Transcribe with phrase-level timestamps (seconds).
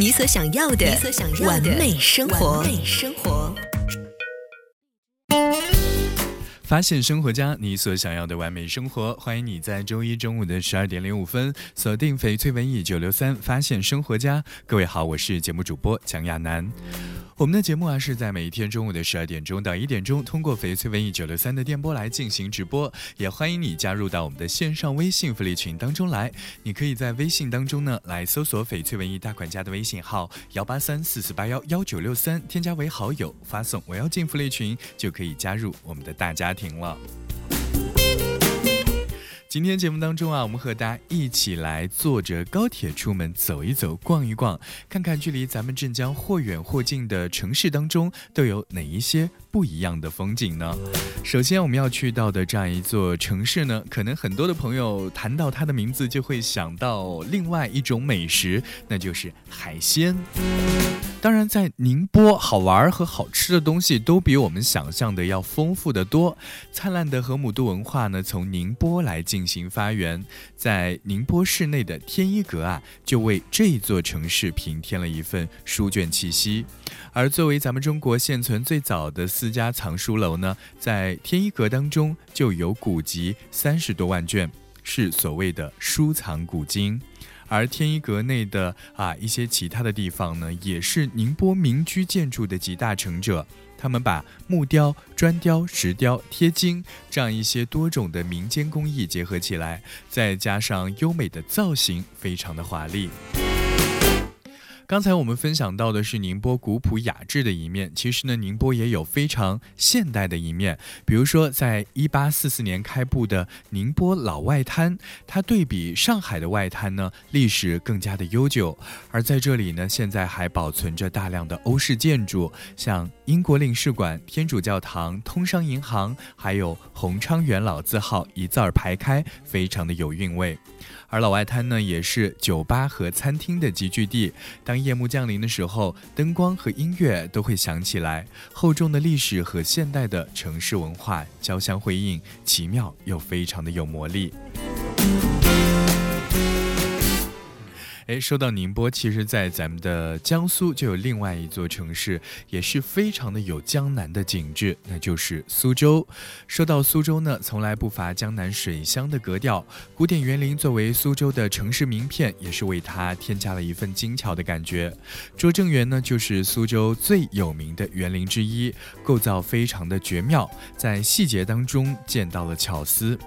[0.00, 0.86] 你所想要的
[1.44, 2.64] 完美生活。
[6.62, 9.12] 发现生活家，你所想要的完美生活。
[9.14, 14.44] 欢迎你在周一中午的十二点零五分锁定翡翠文艺九六三，发现生活家。
[14.66, 16.70] 各位好，我是节目主播蒋亚楠。
[17.38, 22.92] 我们的节目啊是在每一天中午的十二点钟到一点钟，通过翡翠文艺九六三的电波来进行直播。
[23.16, 26.32] 也欢迎你加入到我们的线上微信福利群当中来。
[26.64, 36.98] 你可以在微信当中呢来搜索翡翠文艺大管家的微信号幺八三四四八幺幺九六三，添加为好友，发送我要进福利群，就可以加入我们的大家庭了。
[39.48, 44.60] 今天节目当中啊，我们和大家一起来坐着高铁出门走一走、逛一逛，
[44.90, 50.72] 看看距离咱们镇江或远或近的城市当中都有哪一些不一样的风景呢？
[51.24, 60.16] 首先我们要去到的这样一座城市呢，可能很多的朋友谈到它的名字就会想到另外一种美食，那就是海鲜。
[61.20, 66.38] 当然，在宁波，好玩和好吃的东西都比我们想象的要丰富的多。
[66.70, 76.64] 灿烂的河姆渡文化呢，从宁波来进行发源，在宁波市内的天一阁啊，就为这一座城市平添了一份书卷气息。
[77.12, 84.50] 而作为咱们中国现存最早的四私家藏书楼呢，在天一阁当中就有古籍三十多万卷，
[84.82, 87.00] 是所谓的书藏古今。
[87.46, 93.46] 而天一阁内的啊一些其他的地方呢，也是宁波民居建筑的集大成者。
[93.78, 103.08] 他们把木雕、砖雕、石雕、贴金这样一些多种的民间工艺结合起来，再加上优美的造型，非常的华丽。
[104.88, 110.78] 刚才我们分享到的是宁波古朴雅致的一面，其实呢，宁波也有非常现代的一面。
[111.04, 114.96] 比如说，在一八四四年开埠的宁波老外滩，
[115.26, 118.78] 它对比上海的外滩呢，历史更加的悠久。
[119.10, 130.58] 而在这里呢，现在还保存着大量的欧式建筑，像英国领事馆、天主教堂、通商银行，还有洪昌元老字号一字儿排开，非常的有韵味。
[131.10, 134.32] 而老外滩呢，也是酒吧和餐厅的集聚地。
[134.62, 144.34] 当夜幕降临的时候，灯光和音乐都会响起来，厚重的历史和现代的城市文化交相辉映，奇妙又非常的有魔力。
[148.08, 156.08] 哎，说到宁波，其实，在咱们的江苏就有另外一座城市，也是非常的有江南的景致，那就是苏州。
[156.46, 159.62] 说到苏州呢，从来不乏江南水乡的格调。
[159.94, 164.90] 古典园林作为苏州的城市名片，也是为它添加了一份精巧的感觉。
[165.36, 168.74] 拙政园呢，就是苏州最有名的园林之一，
[169.04, 173.18] 构造非常的绝妙，在细节当中见到了巧思。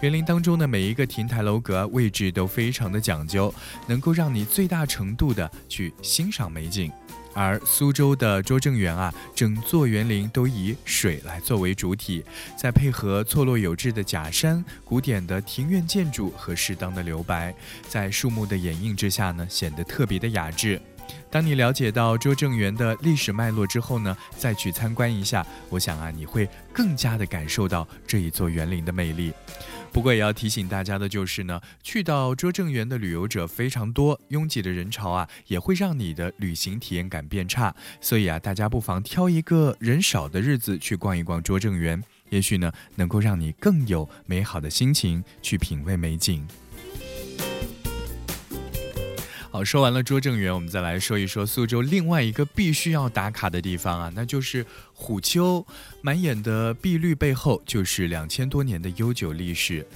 [0.00, 3.52] 园林当中的每一个亭台楼阁位置都非常的讲究，
[3.86, 6.90] 能够让你最大程度的去欣赏美景。
[7.34, 12.24] 而苏州的拙政园啊，整座园林都以水来作为主体，
[12.56, 17.54] 再配合错落有致的假山、古典的庭院建筑和适当的留白，
[17.86, 20.80] 在树木的掩映之下呢，显得特别的雅致。
[21.30, 29.32] 当你了解到拙政园的历史脉络之后呢，再去参观一下，我想啊，你会更加的感受到这一座园林的魅力。
[29.92, 37.74] 不过也要提醒大家的就是呢，去到拙政园的旅游者非常多，拥挤的人潮啊，也会让你的旅行体验感变差。
[38.00, 46.46] 所以啊，大家不妨挑一个人少的日子去逛一逛拙政园，也许呢，能够让你更有美好的心情去品味美景。
[49.56, 55.66] 好，说完了拙政园，我们再来说一说苏州另外一个必须要打卡的地方啊，那就是虎丘。
[56.02, 59.86] 满眼的碧绿背后，就是两千多年的悠久历史。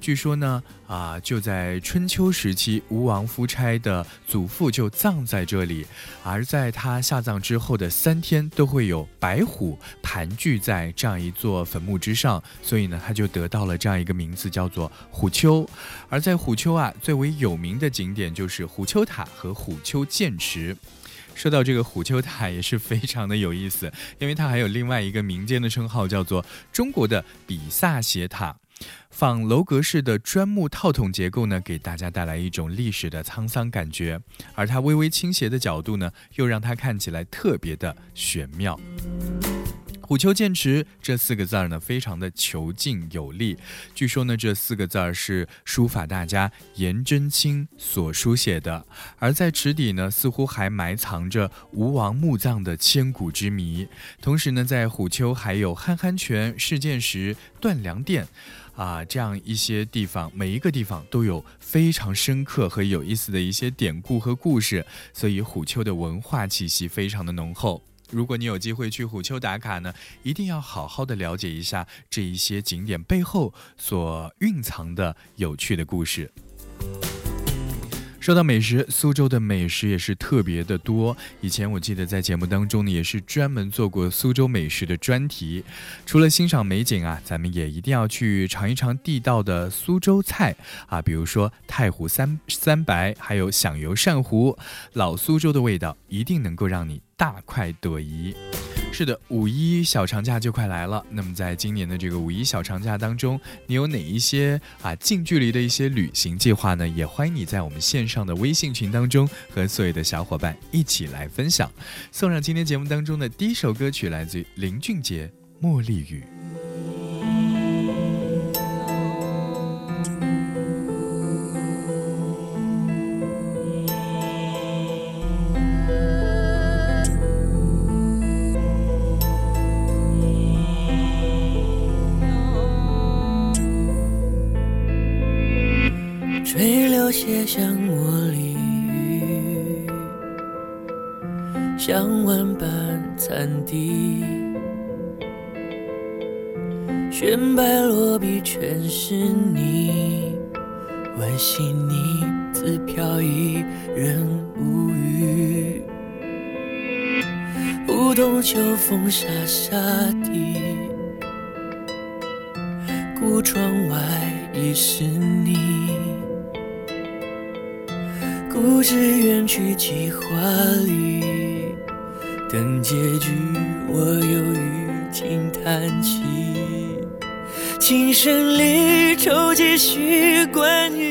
[0.00, 5.86] 据说呢，啊，就在春秋时期，吴王夫差的祖父就葬在这里，
[6.24, 15.68] 而在他下葬之后的三天，都会有白虎盘踞在这样一座坟墓之上，所以呢，他就得到了这样一个名字，叫做虎丘。
[16.08, 20.74] 而在虎丘啊，最为有名的景点就是虎丘塔和虎丘剑池。
[21.34, 28.56] 说到这个虎丘塔，也是非常的有意思，因为它还有另外一个民间的称号，叫做中国的比萨斜塔。
[29.10, 34.20] 仿楼阁式的砖木套筒结构呢，给大家带来一种历史的沧桑感觉，
[34.54, 38.78] 而它微微倾斜的角度呢，又让它看起来特别的玄妙。
[40.02, 43.56] 虎丘剑池这四个字儿呢，非常的遒劲有力。
[43.94, 48.84] 据说呢，这四个字儿是书法大家颜真卿所书写的。
[49.20, 53.86] 而在池底呢，似乎还埋藏着吴王墓葬的千古之谜。
[54.20, 58.26] 同时呢，在虎丘还有憨憨泉、试剑石、断粮店，
[58.80, 67.82] 啊，这样一些地方，每一个地方都有非常深刻和有意思的一些典故和故事，所以虎丘的文化气息非常的浓厚。
[68.10, 69.92] 如果你有机会去虎丘打卡呢，
[70.22, 76.32] 一定要好好的了解一下这一些景点背后所蕴藏的有趣的故事。
[78.20, 81.16] 说到美食，苏州的美食也是特别的多。
[81.40, 85.64] 以前我记得在节目当中呢，也是专门做过苏州美食的专题。
[86.04, 90.54] 除了欣赏美景啊，咱们也一定要去尝一尝地道的苏州菜
[90.86, 94.56] 啊，比如说太湖三三白，还有响油鳝糊，
[94.92, 98.36] 老苏州的味道一定能够让你大快朵颐。
[98.92, 101.02] 是的，五一小长假就快来了。
[101.08, 106.86] 那么，在今年的这个五一小长假当中，你有哪一些啊近距离的一些旅行计划呢？
[106.86, 111.70] 也欢迎你在我们线上的微信群当中和所有的小伙伴一起来分享。
[112.12, 115.30] 送上今天节目当中的第一首歌曲，来自于林俊杰
[115.64, 116.22] 《茉莉雨》。
[148.42, 150.34] 全是你，
[151.18, 153.64] 惋惜你自飘逸，
[153.94, 154.26] 人
[154.56, 155.82] 无语。
[157.88, 159.76] 梧桐秋风沙沙
[160.24, 160.56] 地，
[163.18, 163.98] 古窗外
[164.54, 165.96] 已是你。
[168.52, 170.24] 故事远去几华
[170.86, 171.74] 里，
[172.50, 173.30] 等结局
[173.88, 176.79] 我犹豫轻叹气。
[177.90, 181.09] 琴声里愁几许关于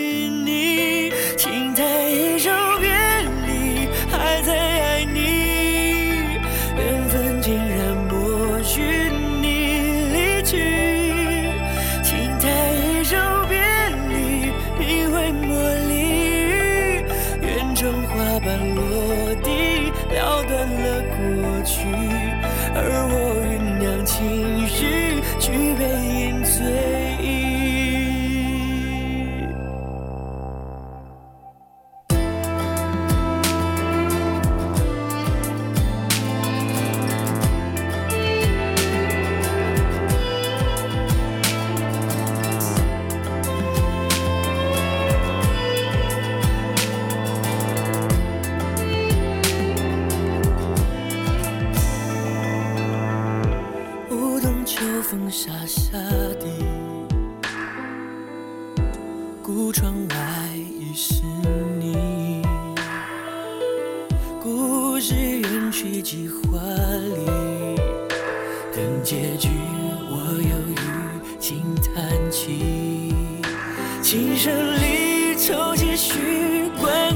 [74.09, 74.51] 琴声
[74.81, 77.15] 里抽几许关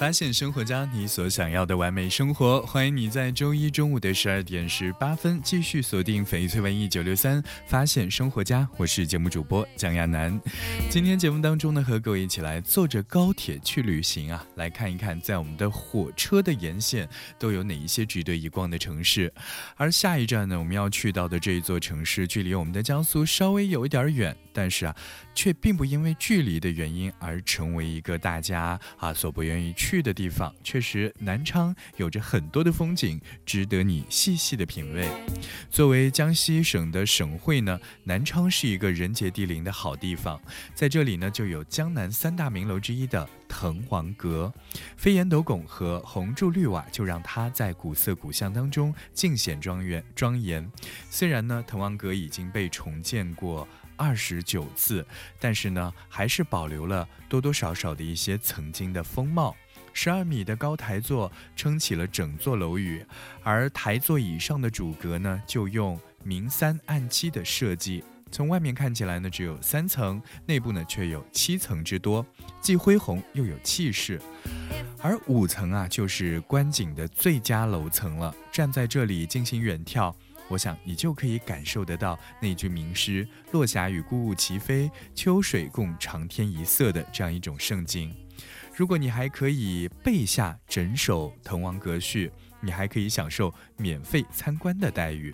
[0.00, 2.62] 发现生活家，你所想要的完美生活。
[2.62, 8.66] 欢迎你在周一中午的十二点十八分继续锁定翡翠文艺九六三，发现生活家。
[8.78, 10.40] 我是节目主播蒋亚楠。
[10.88, 17.06] 今天节目当中呢，和各位一起来坐着高铁去旅行啊，来看一看在我们的火车的沿线
[17.38, 19.30] 都有哪一些值得一逛的城市。
[19.76, 24.34] 而下一站呢，我们要去到的这一座城市，距离我们的江苏稍微有一点远。
[24.52, 24.96] 但是啊，
[25.40, 30.54] 却并不因为距离的原因而成为一个大家啊所不愿意去的地方。
[30.62, 35.08] 确实，南昌有着很多的风景，值得你细细的品味。
[35.70, 40.38] 作为江西省的省会呢，南昌是一个人杰地灵的好地方。
[40.74, 44.52] 在这里呢，就有江南三大名楼之一的滕王阁，
[44.98, 50.70] 飞檐斗拱和红柱绿瓦，就让它在古色古香当中尽显庄严庄严。
[51.08, 53.66] 虽然呢，滕王阁已经被重建过。
[54.00, 55.06] 二十九次，
[55.38, 59.54] 但是呢，还是保留了多多少少的一些曾经的风貌。
[59.92, 63.04] 十二米的高台座撑起了整座楼宇，
[63.42, 72.24] 而台座以上的主阁呢，就用明三暗七的设计，从外面看起来呢只有三层，内部呢却有七层之多，
[72.60, 74.18] 既恢宏又有气势。
[75.02, 80.14] 而五层啊，就是观景的最佳楼层了，站在这里进行远眺。
[80.50, 88.12] 我想你就可以感受得到那句名诗“落霞与孤鹜齐飞，秋水共长天一色”的这样一种盛景。
[88.74, 92.28] 如果你还可以背下整首《滕王阁序》，
[92.60, 95.32] 你还可以享受免费参观的待遇。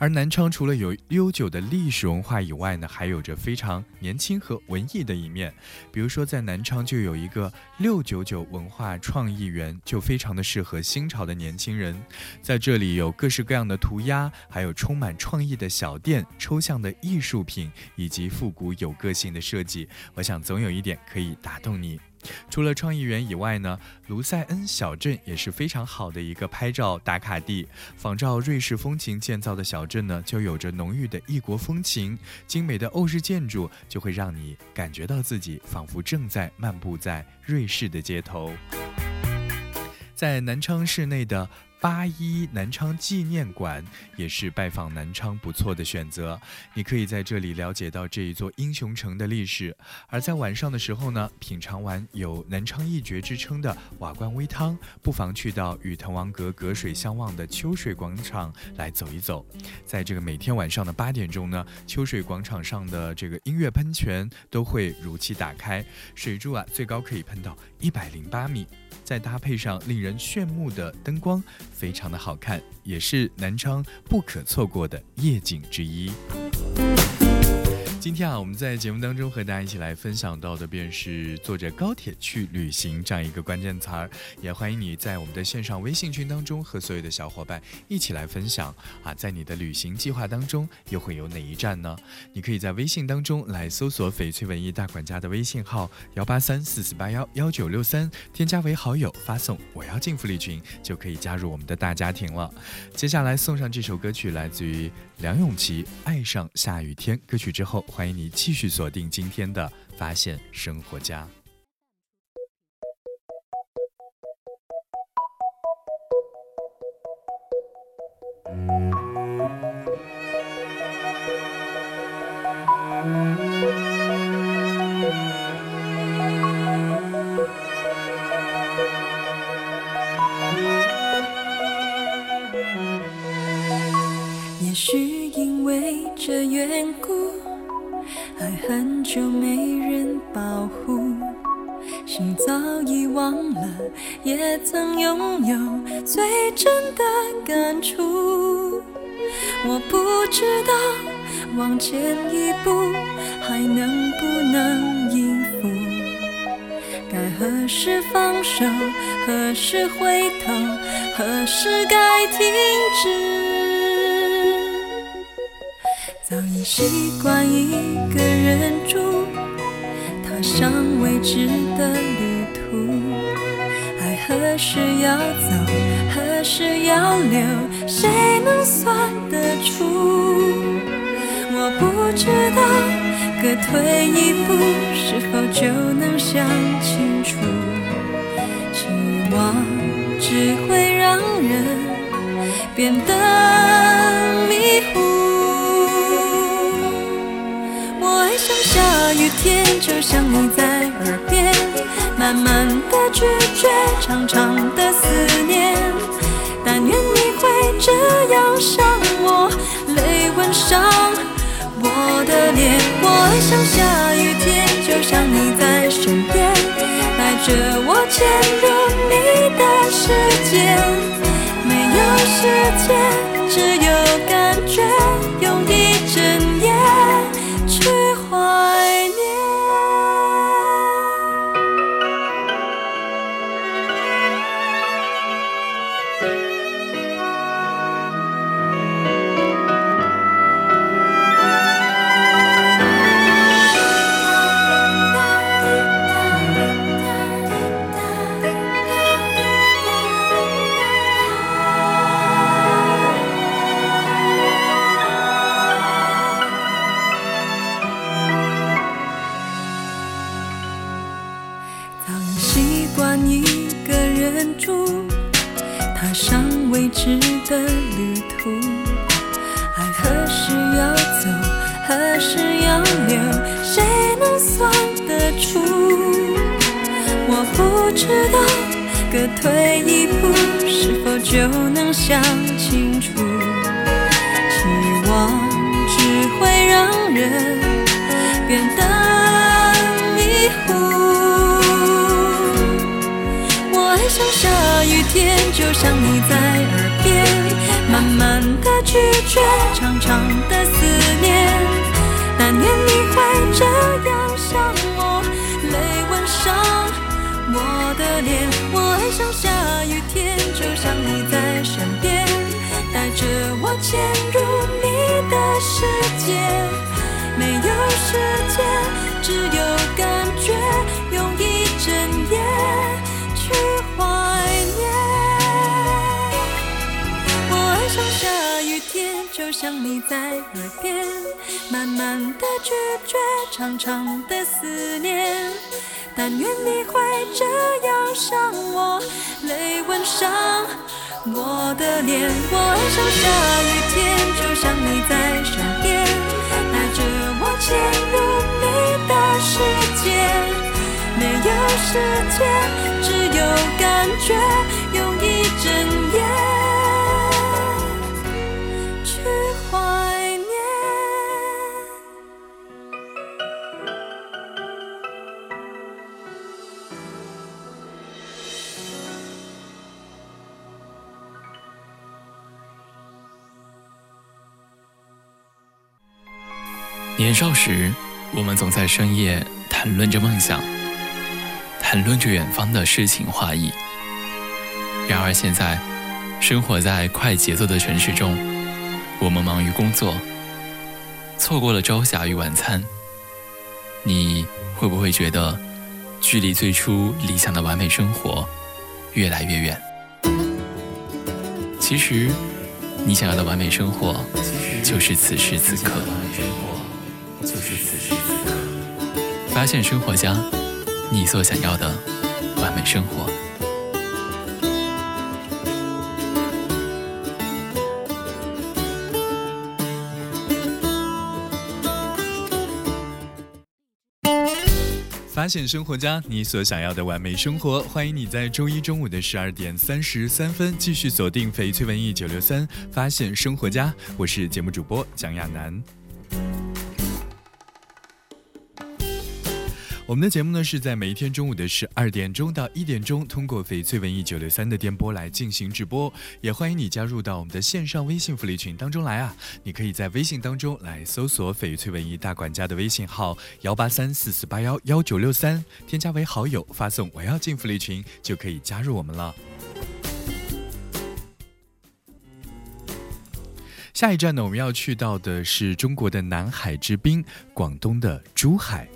[0.00, 5.52] 而南昌除了有悠久的历史文化以外呢，还有着非常年轻和文艺的一面。
[5.92, 12.00] 比如说，在南昌就有一个六九九文化创意园，就非常的适合新潮的年轻人。
[12.40, 19.88] 在这里有各式各样的涂鸦，还有充满创意的小店、抽象的艺术品以及复古有个性的设计。
[20.14, 21.98] 我想总有一点可以打动你。
[22.50, 27.66] 除了创意园以外呢，卢塞恩小镇也是非常好的一个拍照打卡地。
[27.96, 38.52] 仿照瑞士风情建造的小镇呢，就有着浓郁的异国风情，精美的欧式建筑就会让你感觉到自己仿佛正在漫步在瑞士的街头。
[40.14, 41.48] 在南昌市内的。
[41.80, 43.84] 八一南昌纪念馆
[44.16, 46.40] 也是拜访南昌不错的选择，
[46.74, 49.76] 你可以在这里了解到这一座英雄城的历史。
[50.08, 59.46] 而在晚上的时候呢，品尝完有南昌一绝之称的瓦罐煨汤，不妨去到与滕王阁隔水相望的秋水广场来走一走。
[59.86, 65.84] 在这个每天晚上的八点钟呢，秋水广场上的这个音乐喷泉都会如期打开，
[66.16, 68.66] 水柱啊最高可以喷到一百零八米。
[69.08, 76.12] 再搭配上令人炫目的灯光，非常的好看，也是南昌不可错过的夜景之一。
[78.08, 84.08] 今天啊，我们在节目当中和大家一起来分享到的便是坐着高铁去旅行这样一个关键词儿，
[84.40, 91.94] 也欢迎你在我们的线上微信群当中和所有的小伙伴一起来分享啊，在你的旅行计划当中又会有哪一站呢？
[92.32, 102.50] 你可以在微信当中来搜索翡翠文艺大管家的微信号幺八三四四八幺幺九六三，添加为好友，发送我要进福利群，就可以加入我们的大家庭了。
[102.94, 107.84] 接下来送上这首歌曲，来自于梁咏琪《爱上下雨天》歌曲之后。
[107.88, 111.28] 欢迎你继续锁定今天的发现生活家。
[134.90, 137.12] 许因为这缘故。
[138.40, 141.12] 爱很久没人保护，
[142.06, 142.54] 心早
[142.86, 143.68] 已忘了，
[144.22, 145.58] 也曾拥有
[146.06, 147.04] 最真的
[147.44, 148.82] 感触。
[149.66, 149.98] 我不
[150.32, 150.72] 知道
[151.58, 152.70] 往前一步
[153.42, 155.68] 还能不能应付，
[157.12, 158.64] 该何时放手，
[159.26, 160.50] 何时回头，
[161.14, 162.38] 何时该停
[163.02, 163.47] 止。
[166.38, 169.26] 早已习惯一个人住，
[170.22, 173.02] 踏上未知的旅途。
[174.00, 175.50] 爱何时要走，
[176.14, 177.40] 何时要留，
[177.88, 178.08] 谁
[178.44, 179.82] 能算得出？
[181.50, 181.82] 我不
[182.16, 182.62] 知道，
[183.42, 184.54] 各退一步，
[184.94, 185.66] 是否就
[185.98, 186.46] 能想
[186.80, 187.34] 清楚？
[188.72, 188.86] 期
[189.34, 189.56] 望
[190.20, 191.66] 只会让人
[192.76, 194.54] 变得迷
[194.94, 195.07] 糊。
[198.98, 200.64] 下雨天，就像你在
[201.04, 201.54] 耳边，
[202.16, 203.24] 慢慢的拒
[203.54, 203.68] 绝，
[204.00, 205.06] 长长的思
[205.46, 205.76] 念。
[206.64, 207.92] 但愿你会这
[208.34, 208.84] 样想
[209.22, 209.48] 我，
[209.94, 210.82] 泪吻上
[211.80, 212.74] 我的脸。
[213.00, 213.76] 我爱上下
[214.16, 216.52] 雨天，就像你在身边，
[217.16, 217.54] 带着
[217.86, 218.26] 我潜
[218.60, 218.66] 入
[219.08, 219.14] 你
[219.56, 219.62] 的
[219.94, 220.10] 世
[220.50, 220.74] 界。
[221.64, 222.00] 没有
[222.34, 222.36] 时
[222.84, 222.90] 间，
[288.48, 288.82] 变得
[290.16, 290.72] 迷糊。
[293.74, 294.48] 我爱上下
[294.84, 297.12] 雨天，就像你在耳边，
[297.92, 298.96] 慢慢的拒
[299.28, 299.38] 绝，
[299.74, 300.72] 长长的思
[301.20, 301.28] 念。
[302.38, 303.16] 但愿你会
[303.52, 303.66] 这
[304.08, 304.58] 样想
[304.96, 305.22] 我，
[305.70, 305.76] 泪
[306.10, 306.56] 吻上
[307.52, 307.56] 我
[307.98, 308.48] 的脸。
[308.72, 309.50] 我爱上下
[309.84, 312.26] 雨天，就像你在身边，
[312.94, 313.26] 带着
[313.60, 314.00] 我潜
[314.32, 314.40] 入
[314.80, 314.86] 你
[315.28, 315.84] 的世
[316.24, 316.32] 界。
[317.48, 318.12] 没有时
[318.54, 318.58] 间，
[319.22, 319.62] 只有
[319.96, 320.06] 感
[320.38, 320.52] 觉，
[321.12, 321.88] 用一整
[322.30, 322.38] 夜
[323.34, 323.54] 去
[323.96, 324.02] 怀
[324.76, 324.80] 念。
[327.50, 331.06] 我爱上下雨天，就像你在耳边，
[331.70, 332.74] 慢慢的拒
[333.06, 333.16] 绝，
[333.50, 335.50] 长长的思念。
[336.14, 337.00] 但愿你会
[337.34, 337.46] 这
[337.86, 339.00] 样想我，
[339.44, 340.30] 泪吻上
[341.24, 342.30] 我的脸。
[342.50, 343.22] 我爱上下
[343.62, 343.96] 雨天，
[344.36, 346.04] 就像你在身边，
[346.72, 346.98] 带着
[347.58, 347.76] 潜
[348.12, 348.16] 入
[348.60, 348.64] 你
[349.08, 349.52] 的世
[350.02, 350.04] 界。
[351.18, 351.98] 没有时
[352.36, 352.38] 间，
[353.02, 353.40] 只有
[353.78, 353.86] 感
[354.20, 354.34] 觉，
[377.38, 377.94] 少时，
[378.34, 380.60] 我们总在深夜谈论着梦想，
[381.80, 383.70] 谈论着远方的诗情画意。
[385.08, 385.78] 然而现在，
[386.40, 388.36] 生活在快节奏的城市中，
[389.20, 390.16] 我们忙于工作，
[391.38, 392.82] 错过了朝霞与晚餐。
[394.02, 395.56] 你会不会觉得，
[396.20, 398.48] 距离最初理想的完美生活
[399.12, 399.80] 越来越远？
[401.78, 402.32] 其实，
[403.06, 404.24] 你想要的完美生活，
[404.82, 406.02] 就是此时此刻。
[407.40, 408.56] 就是此时此刻。
[409.48, 410.36] 发现生活家，
[411.10, 411.92] 你所想要的
[412.60, 413.30] 完美生活。
[425.30, 427.80] 发现生活家，你所想要的完美生活。
[427.84, 435.97] 欢迎你在周一中午的十二点三十三分继续锁定翡翠文艺九六三，发现生活家，我是节目主播蒋亚楠。
[440.08, 446.10] 我们的节目呢是在每一天中午的十二点钟到一点钟，通过翡翠文艺九六三的电波来进行直播。
[446.40, 449.36] 也欢迎你加入到我们的线上微信福利群当中来啊！
[449.62, 459.34] 你可以在微信当中来搜索翡翠文艺大管家的微信号幺八三四四八幺幺九六三，添加为好友，发送“我要进福利群”就可以加入我们了。
[463.92, 468.88] 下一站呢，我们要去到的是中国的南海之滨，广东的珠海。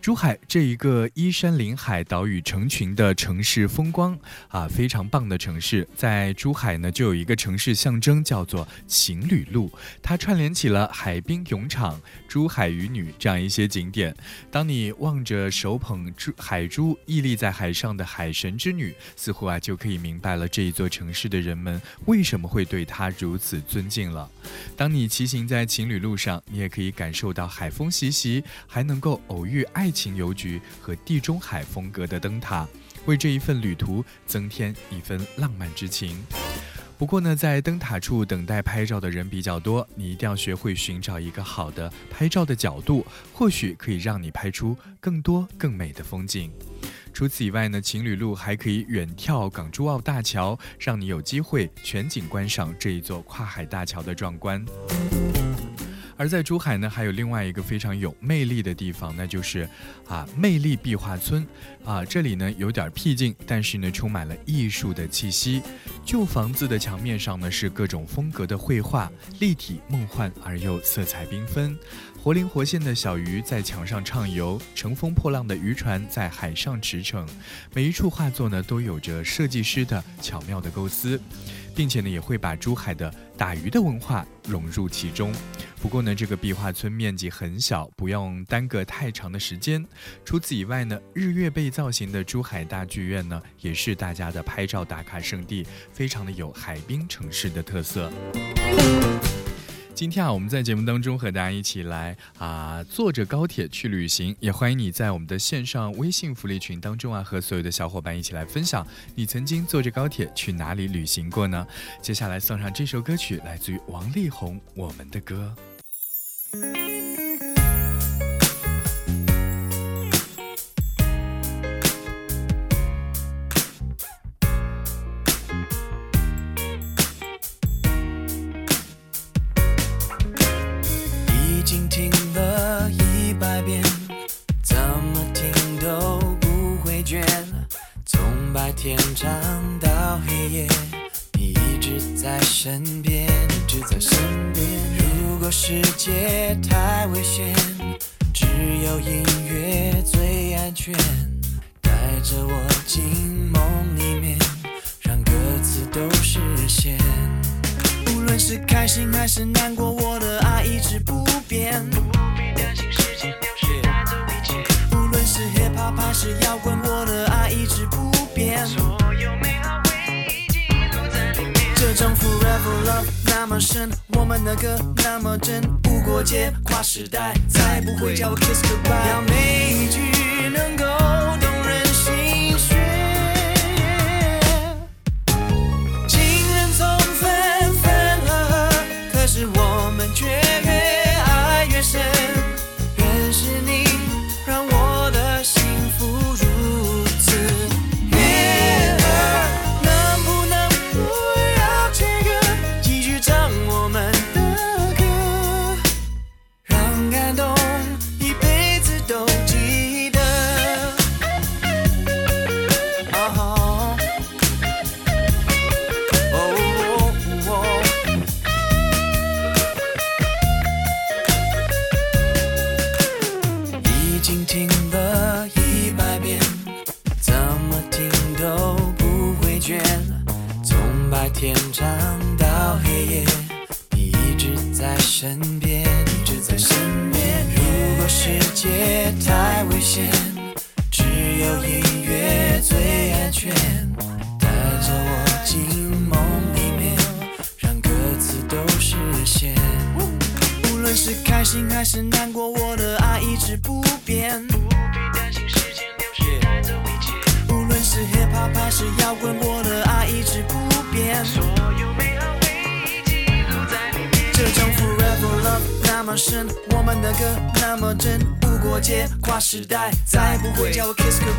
[0.00, 5.86] 珠海这一个依山临海、岛屿成群的城市风光啊，非常棒的城市。
[5.94, 9.70] 在珠海呢，就有一个城市象征，叫做情侣路，
[10.02, 14.16] 它串联起了海滨泳场、珠海渔女这样一些景点。
[14.50, 24.30] 当你望着手捧珠海珠屹立在海上的海神之女，似乎啊就可以明白了这一座城市的人们为什么会对她如此尊敬了。
[24.78, 29.89] 当你骑行在情侣路上，你也可以感受到海风习习，还能够偶遇爱。
[29.90, 32.66] 情邮局和地中海风格的灯塔，
[33.06, 36.22] 为这一份旅途增添一份浪漫之情。
[36.98, 46.52] 不过呢，在灯塔处等待拍照的人比较多，你一定要学会寻找一个好的拍照的角度，或许可以让你拍出更多更美的风景。
[47.14, 54.62] 除此以外呢，情侣路还可以远眺港珠澳大桥，让你有机会全景观赏这一座跨海大桥的壮观。
[56.20, 59.66] 而在珠海呢，还有另外一个非常有魅力的地方，那就是
[60.06, 61.46] 啊魅力壁画村
[61.82, 62.04] 啊。
[62.04, 65.62] 这里呢有点僻静，但是呢充满了艺术的气息。
[66.04, 71.74] 旧房子的墙面上呢是各种风格的绘画，立体梦幻而又色彩缤纷。
[72.22, 77.26] 活灵活现的小鱼在墙上畅游，乘风破浪的渔船在海上驰骋。
[77.72, 81.18] 每一处画作呢都有着设计师的巧妙的构思。
[81.72, 85.32] 并且呢，也会把珠海的打鱼的文化融入其中。
[85.80, 89.82] 不过呢，这个壁画村面积很小，不用耽搁太长的时间。
[90.22, 98.12] 除此以外呢，日月贝造型的珠海大剧院呢，也是大家的拍照打卡圣地，非常的有海滨城市的特色。
[99.94, 111.66] 今天啊，我们在节目当中和大家一起来啊，坐着高铁去旅行，也欢迎你在我们的线上微信福利群当中啊，和所有的小伙伴一起来分享你曾经坐着高铁去哪里旅行过呢？
[112.00, 115.54] 接下来送上这首歌曲，来自于王力宏，《我们的歌》。
[138.90, 139.30] 天长
[139.78, 140.68] 到黑夜，
[141.34, 144.18] 你一直在身边，一直在身
[144.52, 144.66] 边。
[144.98, 147.54] 如果世界太危险，
[148.34, 148.46] 只
[148.84, 150.92] 有音乐最安全。
[151.80, 151.92] 带
[152.24, 153.00] 着我进
[153.52, 153.62] 梦
[153.94, 154.36] 里面，
[155.02, 155.30] 让歌
[155.62, 156.98] 词都实现。
[158.08, 161.80] 无论是开心还是难过，我的爱一直不变。
[161.90, 162.00] 不
[162.34, 164.96] 必担心时间流逝带走一切。
[164.96, 168.19] 无论是 hip hop 还是摇滚，我的爱一直不。
[168.66, 169.90] 所有美好回
[170.28, 170.58] 忆记
[170.92, 171.74] 录在里面。
[171.76, 179.08] 这张 forever love 那么深，我们的歌那么真，无国界，跨时代，再不会叫我 kiss goodbye。
[179.10, 180.00] 要每一句
[180.48, 180.84] 能够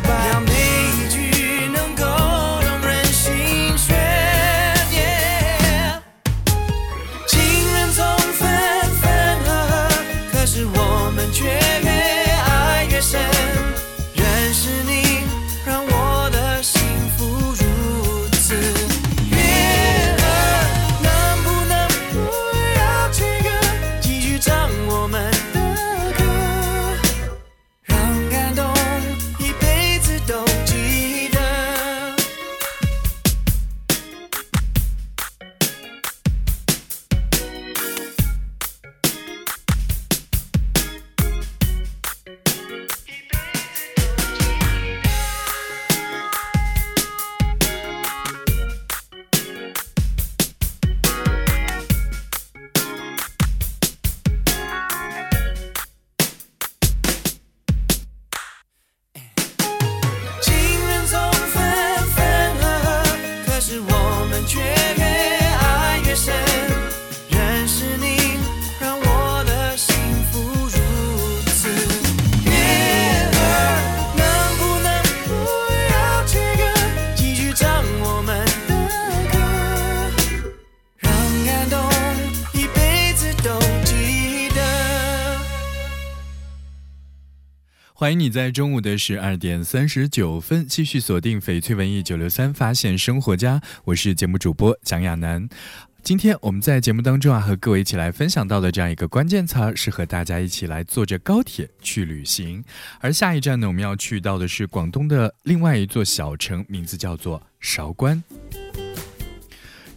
[0.08, 0.52] 要每
[0.96, 1.31] 一句。
[88.02, 95.48] 欢迎你在中午的十二点三十九分继续锁定翡翠文艺九六三，发现生活家，我是节目主播蒋亚楠。
[96.02, 102.64] 今天我们在节目当中啊，和各位一起来分享到的这样一个关键词儿，是和大家一起来坐着高铁去旅行。
[102.98, 108.20] 而下一站呢，我们要去到的是广东的另外一座小城，名字叫做韶关。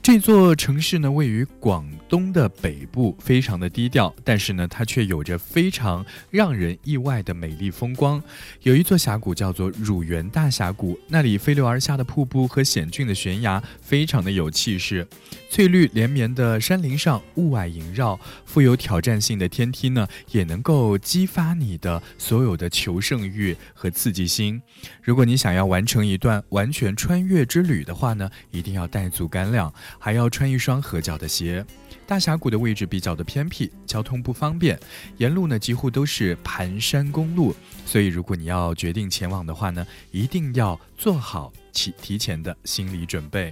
[0.06, 8.22] 这座城市呢，位于广东的北部，非常的低调，但是呢，它却有着非常让人意外的美丽风光。
[8.62, 15.08] 有一座峡谷叫做乳源大峡谷，那里飞流而下的瀑布和险峻的悬崖，非常的有气势。
[15.50, 24.62] 翠绿连绵的山林上，雾霭萦绕，富有挑战性的天梯呢，也能够激发你的所有的求胜欲和刺激心。
[25.02, 31.66] 如果你想要完成一段完全穿越之旅的话呢，一定要带足干粮，还要穿一双合脚的鞋。
[32.08, 34.80] 大峡谷的位置比较的偏僻，交通不方便，
[35.18, 43.52] 沿路呢几乎都是盘山公路，所以如果你要决定前往的话呢，一定要做好提提前的心理准备。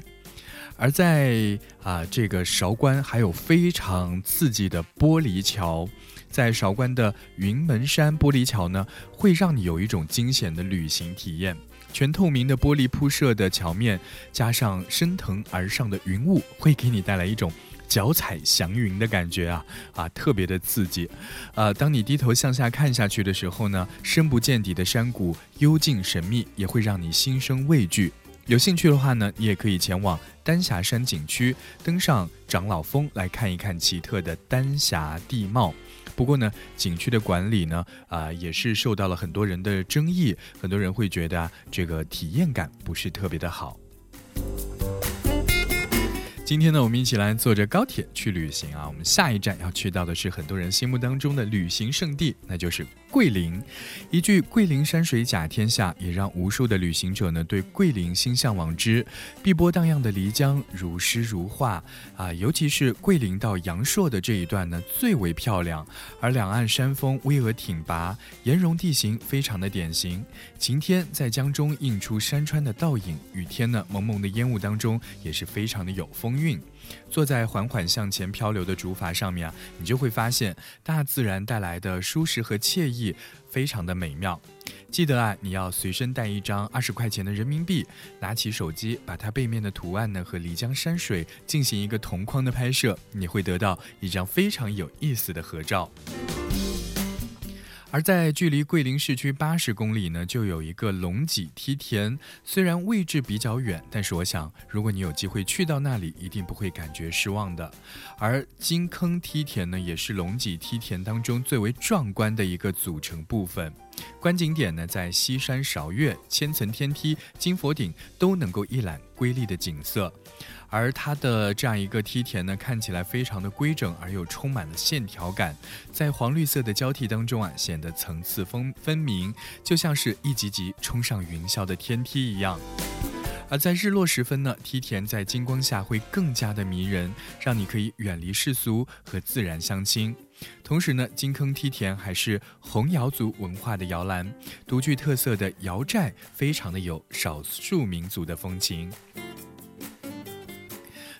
[0.75, 5.87] 而在啊这个韶关还有非常刺激的玻璃桥，
[6.29, 11.57] 在韶关的云门山玻璃桥呢，会让你有一种惊险的旅行体验。
[11.93, 13.97] 全透明的玻璃铺设的桥面，
[14.31, 17.49] 加上升腾而上的云雾，会给你带来一种
[17.87, 21.07] 脚踩祥云的感觉啊啊，特别的刺激。
[21.53, 28.11] 呃，当你低头向下看下去的时候呢，深不见底的山谷幽静神秘，也会让你心生畏惧。
[28.47, 35.73] 有兴趣的话呢，你也可以前往丹霞山景区，登上长老峰来看一看奇特的丹霞地貌。
[36.15, 43.79] 不过呢，景区的管理呢，啊，也是受到了很多人的争议，很多人会觉得，这个体验感不是特别的好。
[46.45, 48.85] 今天呢，我们一起来坐着高铁去旅行啊！
[48.87, 53.61] 我们下一站要去到的是很多人心目当中的旅行圣地，那就是桂林。
[54.09, 59.05] 一句“桂林山水甲天下”，也让无数的旅行者呢对桂林心向往之。
[59.43, 61.83] 碧波荡漾的漓江如诗如画
[62.17, 65.85] 啊，尤其是桂林到阳朔的这一段呢最为漂亮。
[66.19, 70.25] 而两岸山峰巍峨挺拔，岩溶地形非常的典型。
[70.57, 76.33] 晴天在江中映出山川的倒影，雨天呢蒙蒙的烟雾当中也是非常的有风。
[76.33, 76.59] 韵，
[77.09, 83.15] 坐在缓缓向前漂流的竹筏上面啊，你就会发现大自然带来的舒适和惬意，
[83.49, 84.39] 非常的美妙。
[84.89, 87.85] 记得啊，你要随身带一张二十块钱的人民币，
[88.19, 95.89] 拿起手机，把它背面的图案呢和漓江山水进行一个同框的拍摄，你会得到一张非常有意思的合照。
[97.93, 102.17] 而在距离桂林市区八十公里呢，就有一个龙脊梯田。
[102.43, 107.71] 虽然位置比较远，但是我想，如果你有机会去到那里，一定不会感觉失望的。
[108.17, 113.71] 而金坑梯田呢，也是龙脊梯田当中最为壮观的一个组成部分。
[114.19, 120.11] 观景点呢，在西山韶月、千层天梯、金佛顶都能够一览瑰丽的景色。
[120.69, 125.55] 而它的这样一个梯田呢，看起来非常的规整，而又充满了线条感，
[125.91, 129.31] 在黄绿色的交替当中啊，显得层次分分明，
[129.63, 132.59] 就像是一级级冲上云霄的天梯一样。
[133.49, 140.15] 而在日落时分呢，梯田在金光下会更加的迷人，让你可以远离世俗和自然相亲。
[140.63, 144.31] 同时呢，金坑梯田还是红瑶族文化的摇篮，
[144.65, 148.91] 独具特色的瑶寨，非常的有少数民族的风情。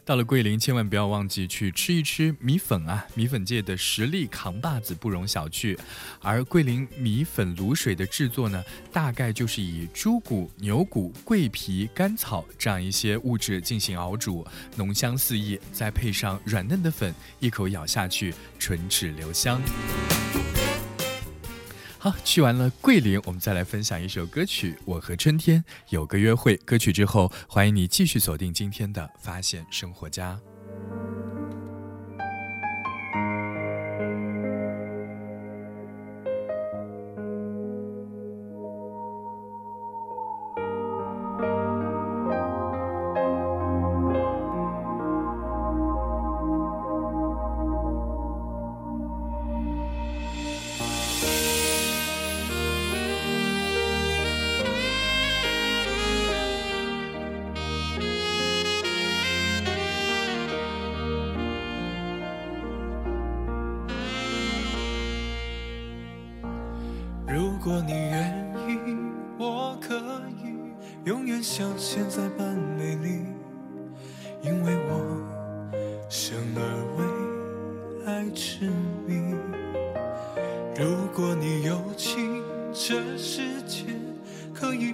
[0.06, 3.06] 到了桂林，千万不要忘记去吃一吃米粉啊！
[3.16, 5.78] 米粉界的实力扛把子不容小觑。
[6.20, 8.62] 而桂林米粉卤水的制作呢，
[8.92, 19.62] 大概就是以猪骨、牛骨、桂皮、甘草这样一些物质进行熬煮，浓香四溢，再配上软嫩的粉，一口咬下去，唇齿留香。
[22.04, 26.58] 好，去完了桂林，我们再来分享一首歌曲《我和春天有个约会》。
[26.66, 30.38] 歌曲之后，欢迎你继续锁定今天的《发现生活家》。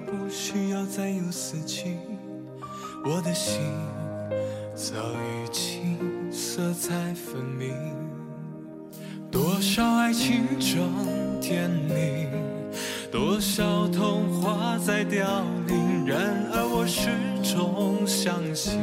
[0.09, 1.97] 不需要再有四季，
[3.05, 3.61] 我的心
[4.73, 5.99] 早已经
[6.31, 7.75] 色彩分明。
[9.29, 10.89] 多少爱情装
[11.39, 12.25] 甜蜜，
[13.11, 17.09] 多少童话在凋零，然而我始
[17.43, 18.79] 终相信，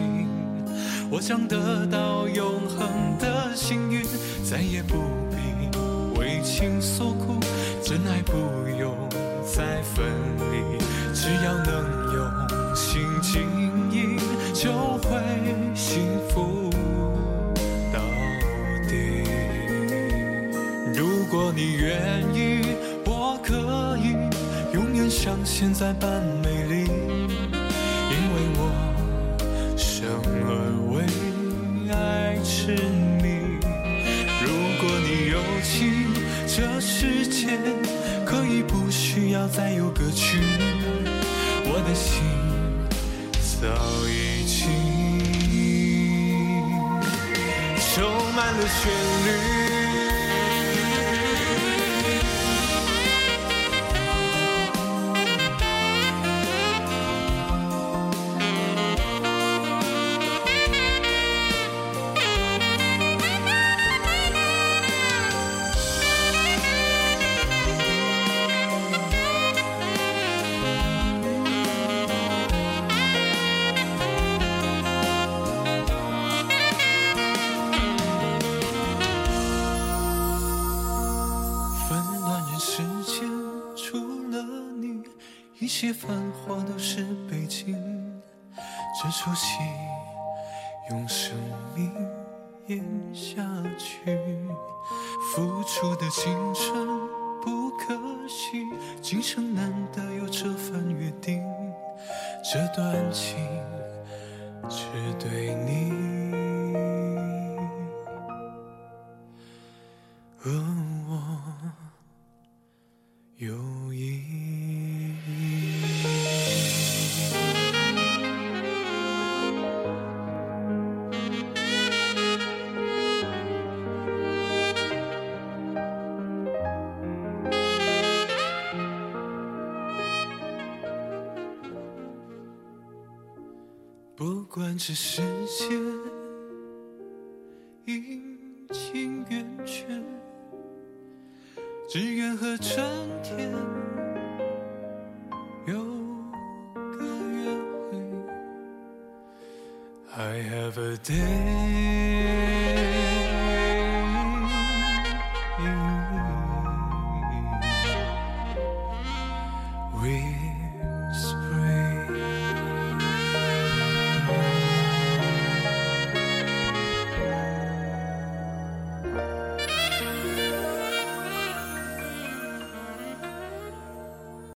[1.11, 4.05] 我将得到永恒的幸运，
[4.49, 4.95] 再也不
[5.33, 7.41] 必为情所苦，
[7.83, 8.33] 真爱不
[8.79, 8.97] 用
[9.45, 10.07] 再分
[10.53, 10.79] 离，
[11.19, 11.73] 只要能
[12.13, 13.41] 用心经
[13.91, 14.19] 营，
[14.53, 15.19] 就会
[15.75, 16.69] 幸福
[17.91, 17.99] 到
[18.87, 19.25] 底。
[20.95, 22.77] 如果你愿意，
[23.07, 24.13] 我可以
[24.75, 28.61] 永远像现在般美丽，因为我
[29.79, 30.07] 生
[30.45, 30.51] 而
[30.93, 30.95] 为
[31.95, 32.77] 爱痴
[33.23, 33.25] 迷。
[34.45, 36.13] 如果你有情，
[36.47, 37.59] 这世界
[38.27, 40.39] 可以不需要再有歌曲，
[41.69, 42.23] 我的心
[43.61, 43.67] 早
[44.07, 44.69] 已经
[47.93, 48.93] 充满了旋
[49.27, 49.66] 律。
[89.27, 89.59] 这出戏
[90.89, 91.37] 用生
[91.75, 91.93] 命
[92.69, 92.81] 演
[93.13, 93.43] 下
[93.77, 94.17] 去，
[95.35, 96.87] 付出的青春
[97.43, 97.97] 不可
[98.29, 98.65] 惜，
[99.03, 101.43] 今生难得有这份约定，
[102.45, 103.37] 这段情
[104.69, 104.87] 只
[105.19, 105.91] 对你。
[110.39, 110.53] 和
[111.09, 111.73] 我
[113.39, 113.86] 有